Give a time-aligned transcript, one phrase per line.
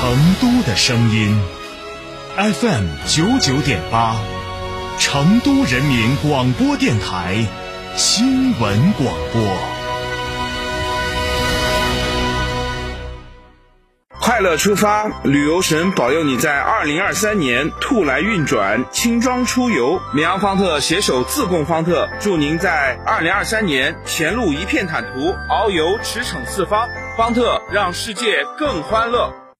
[0.00, 1.38] 成都的声音
[2.34, 4.16] ，FM 九九点八，
[4.98, 7.44] 成都人民广播电台
[7.96, 9.42] 新闻广播。
[14.18, 20.00] 快乐出发，旅游神保佑你在二零二三年兔来运转，轻装出游。
[20.14, 26.88] 绵阳方特携手自贡方特，祝您在二零二三年前路一片坦途，遨游驰骋四方。
[27.18, 29.30] 方特让世界更欢乐。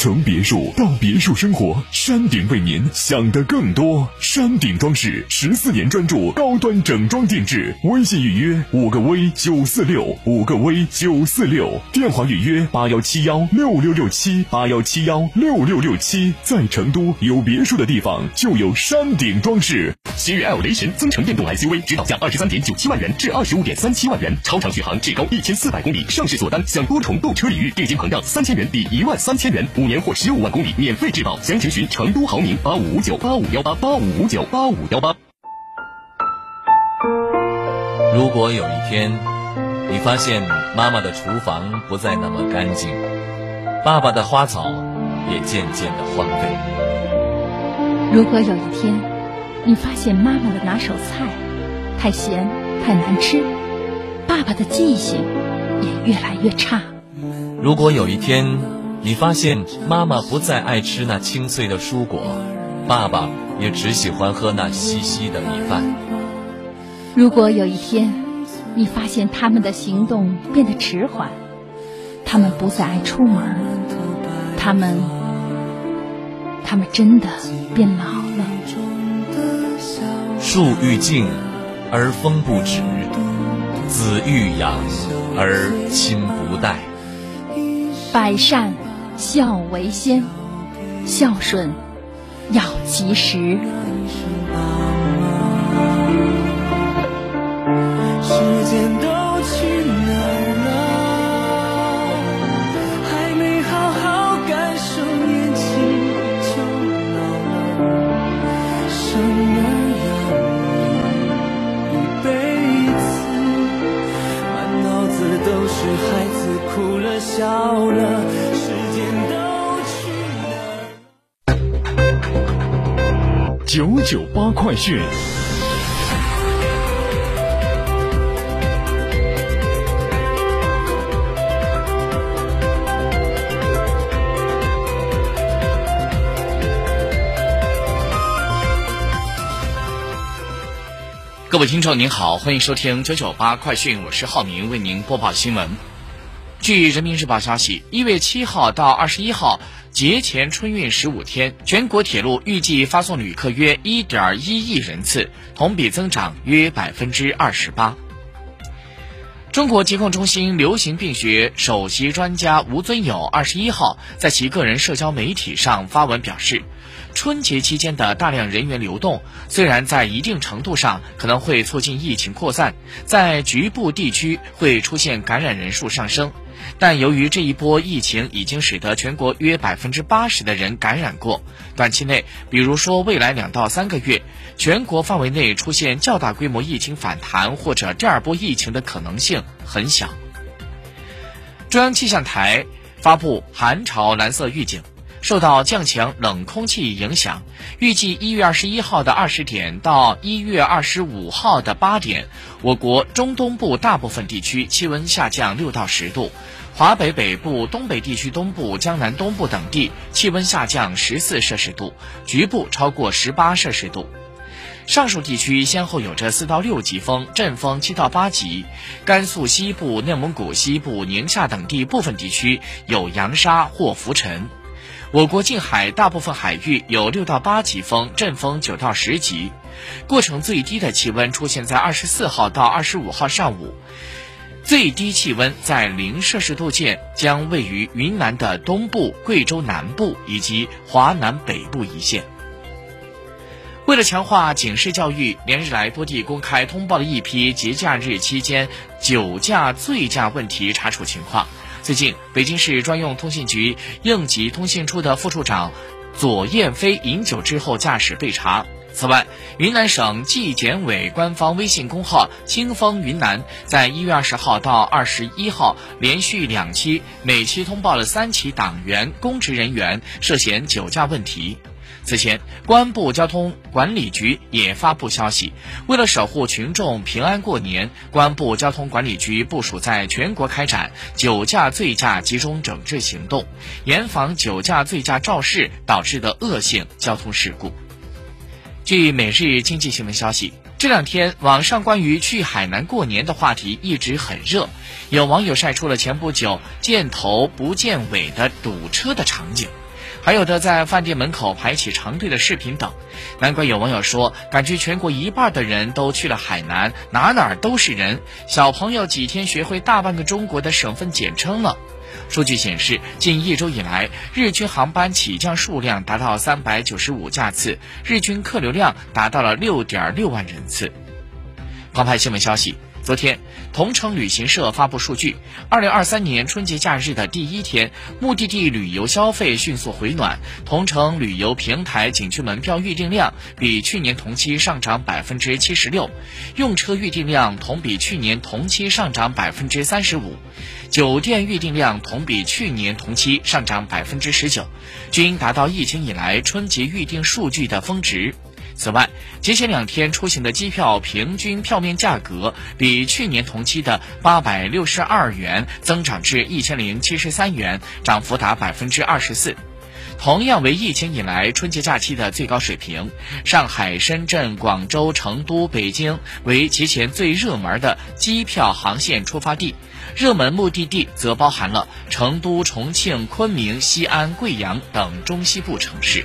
[0.00, 4.08] 从别墅到别墅生活，山顶为您想的更多。
[4.18, 16.32] 山顶装饰十四年专注高端整装定制，微信预约五个 V 九四六五个 V 九四六，电话预约八幺七幺六六六七八幺七幺六六六七。
[16.42, 19.94] 在成都有别墅的地方就有山顶装饰。
[20.16, 26.06] 新锐 L 雷神增程电动 SUV 指导价二十三点九七万元至二十五点三七万元，超长续航，至高一千四百公里。
[26.08, 29.68] 上市锁单享多重购车礼遇，定金膨胀三千元抵一万三千元。
[29.76, 35.16] 五年或十五万公里免费质保，详情询成都豪明八五五九八五幺八八五五九八五幺八。
[38.14, 39.10] 如果有一天，
[39.90, 40.42] 你发现
[40.76, 42.88] 妈妈的厨房不再那么干净，
[43.84, 44.72] 爸爸的花草
[45.28, 46.46] 也渐渐的荒废；
[48.14, 48.94] 如果有一天，
[49.64, 51.26] 你发现妈妈的拿手菜
[51.98, 52.48] 太咸
[52.86, 53.42] 太难吃，
[54.28, 55.24] 爸爸的记性
[55.82, 56.78] 也越来越差；
[57.60, 58.46] 如果有一天，
[59.02, 62.20] 你发现妈妈不再爱吃那清脆的蔬果，
[62.86, 65.82] 爸爸也只喜欢喝那稀稀的米饭。
[67.14, 68.12] 如果有一天，
[68.74, 71.30] 你发现他们的行动变得迟缓，
[72.26, 73.42] 他们不再爱出门，
[74.58, 74.98] 他们，
[76.62, 77.28] 他们真的
[77.74, 78.46] 变老了。
[80.40, 81.26] 树欲静
[81.90, 82.82] 而风不止，
[83.88, 84.74] 子欲养
[85.36, 86.76] 而亲不待。
[88.12, 88.74] 百善。
[89.20, 90.24] 孝为先，
[91.04, 91.70] 孝顺
[92.52, 93.58] 要及时。
[123.72, 124.98] 九九八快讯，
[141.48, 145.89] 各位听众您好，欢迎收听九九八快讯，我是浩明，为您播报新闻。
[146.70, 149.58] 据人民日报消息，一月七号到二十一号。
[149.90, 157.96] 节前春运十五天，全国铁路预计发送旅客约一点一亿人次，同比增长约百分之二十八。
[159.50, 166.62] 中国疾控中心流行病学首席专家吴尊友二十一号在其个人社交媒体上发文表示，
[167.14, 176.32] 春节期间的大量人员流动，虽然在一定程度上可能会促进疫情扩散，在局部地区会出现感染人数上升。
[176.78, 181.42] 但由于这一波疫情已经使得全国约百分之八十的人感染过，
[181.74, 184.22] 短期内，比如说未来两到三个月，
[184.58, 190.10] 全国范围内出现较大规模疫情反弹或者第二波疫情的可能性很小。
[191.70, 192.66] 中央气象台
[193.00, 194.82] 发布寒潮蓝色预警。
[195.22, 197.42] 受到降强冷空气影响，
[197.78, 202.28] 预计一月二十一号的二十点到一月二十五号的八点，
[202.62, 206.32] 我国中东部大部分地区气温下降六到十度，
[206.74, 211.92] 华北北部、东北地区东部、江南东部等地气温下降十四摄氏度，
[212.26, 214.08] 局部超过十八摄氏度。
[214.86, 218.64] 上述地区先后有着四到六级风，阵风七到八级。
[219.04, 224.48] 甘肃西部、内蒙古西部、宁夏等地部分地区有扬沙或浮尘。
[225.12, 229.50] 我国近海大部分海域有六到八级风，阵风九到十级。
[230.06, 233.74] 过程最低的气温出现在二十四号到二十五号上午，
[234.62, 242.22] 最低气温在零摄氏度线，将位于云南的东部、贵州南部以及华南北部一线。
[243.86, 248.68] 为了强化警示教育，连日来多地公开通报了一批节假日期间
[249.00, 251.48] 酒驾、醉驾问题查处情况。
[251.82, 255.72] 最近，北京市专用通信局应急通信处的副处长
[256.14, 258.66] 左燕飞饮酒之后驾驶被查。
[258.92, 271.56] 此外，云南省纪检委官方微信公号“清风云南”在一月二十号到二十一号连续两期，每期通报了三起党员、公职人员涉嫌酒驾问题。
[272.10, 275.52] 此前，公安部交通管理局也发布消息，
[275.86, 283.46] 为了守护群众平安过年，公安部交通管理局部署在全国开展酒驾醉驾集中整治行动，
[283.84, 287.72] 严防酒驾醉驾肇事导致的恶性交通事故。
[288.84, 294.68] 据每日经济新闻消息，这两天网上关于去海南过年的话题一直很热，
[295.10, 299.68] 有网友晒出了前不久见头不见尾的堵车的场景。
[300.22, 302.92] 还有的在饭店门口排起长队的视频等，
[303.40, 311.78] 难怪有网友说，感觉全国一半的人都去了海南，哪哪都是人，小朋友几天学会大半个中国的省份简称了。
[312.28, 320.92] 数据显示，近一周以来，日均航班起降数量达到三百九十五架次，日均客流量达到了六点六万人次。
[321.92, 322.76] 澎湃新闻消息。
[323.02, 323.40] 昨天，
[323.72, 325.36] 同程旅行社发布数据，
[325.68, 336.10] 二零二三年春节假日的第一天，目的地旅游消费迅速回暖，同程旅游平台景区门票预订量比去年同期上涨百分之七十六，
[336.56, 340.36] 用车预订量同比去年同期上涨百分之三十五，
[340.90, 344.66] 酒店预订量同比去年同期上涨百分之十九，
[345.10, 348.34] 均达到疫情以来春节预订数据的峰值。
[348.80, 349.10] 此外，
[349.42, 359.54] 节前两天出行的机票平均票面价格比去年同期的八百六十二元增长至一千零七十三元，涨幅达百分之二十四。
[360.18, 363.10] 同样为疫情以来春节假期的最高水平，
[363.44, 369.74] 上海、深圳、广州、成都、北京为节前最热门的机票航线出发地，
[370.16, 376.24] 热门目的地则包含了成都、重庆、昆明、西安、贵阳等中西部城市。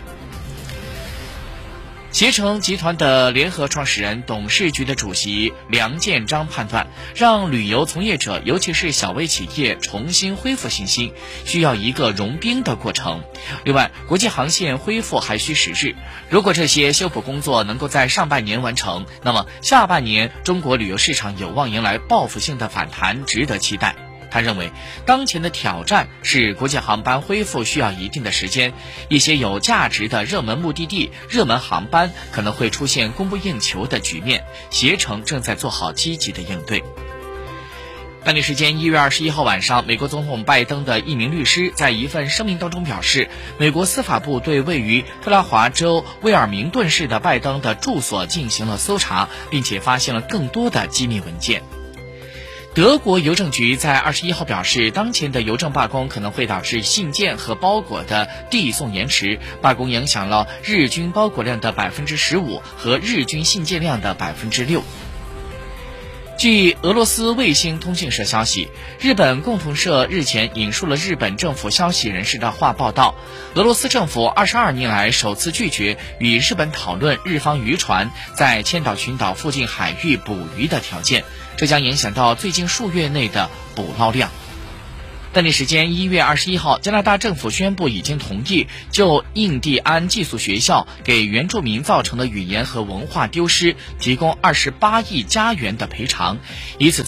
[2.16, 11.12] 携程集团的联合创始人、董事局的主席梁建章判断，让旅游从业者，尤其是小微企业重新恢复信心，
[11.44, 13.22] 需要一个融冰的过程。
[13.66, 15.94] 另外，国际航线恢复还需时日。
[16.30, 23.94] 如果这些修补工作能够在上半年完成，那么下半年中国旅游市场有望迎来报复性的反弹，值得期待。
[24.36, 24.70] 他认为，
[25.06, 28.74] 当前的挑战是国际航班恢复需要一定的时间，
[29.08, 34.44] 一些有价值的热门目的地、热门航班可能会出现供不应求的局面。
[34.70, 36.84] 携程正在做好积极的应对。
[38.26, 51.64] 当地时间一月二十一号晚上，美国总统拜登的一名律师在一份声明当中表示，美国司法部对位于特拉华州威尔明顿市的拜登的住所进行了搜查，并且发现了更多的机密文件。
[52.76, 59.40] 德国邮政局在二十一号表示，当前的邮政罢工可能会导致信件和包裹的递送延迟。
[59.62, 64.84] 罢工影响了日均包裹量的百分之十五和日均信件量的百分之六。
[66.38, 68.68] 据俄罗斯卫星通讯社消息，
[69.00, 73.16] 日本共同社日前引述了日本政府消息人士的话报道，
[73.54, 81.24] 俄罗斯政府二十二年来首次拒绝与日本讨论日方渔船在千岛群岛附近海域捕鱼的条件。
[81.56, 84.30] 这将影响到最近数月内的捕捞量。
[85.36, 96.38] 当地时间一月二十一号，加拿大政府宣布已经同意就印第安寄宿学校给原住民造成的语言和文化丢失提供二十八亿加元的赔偿，
[96.78, 97.04] 以此。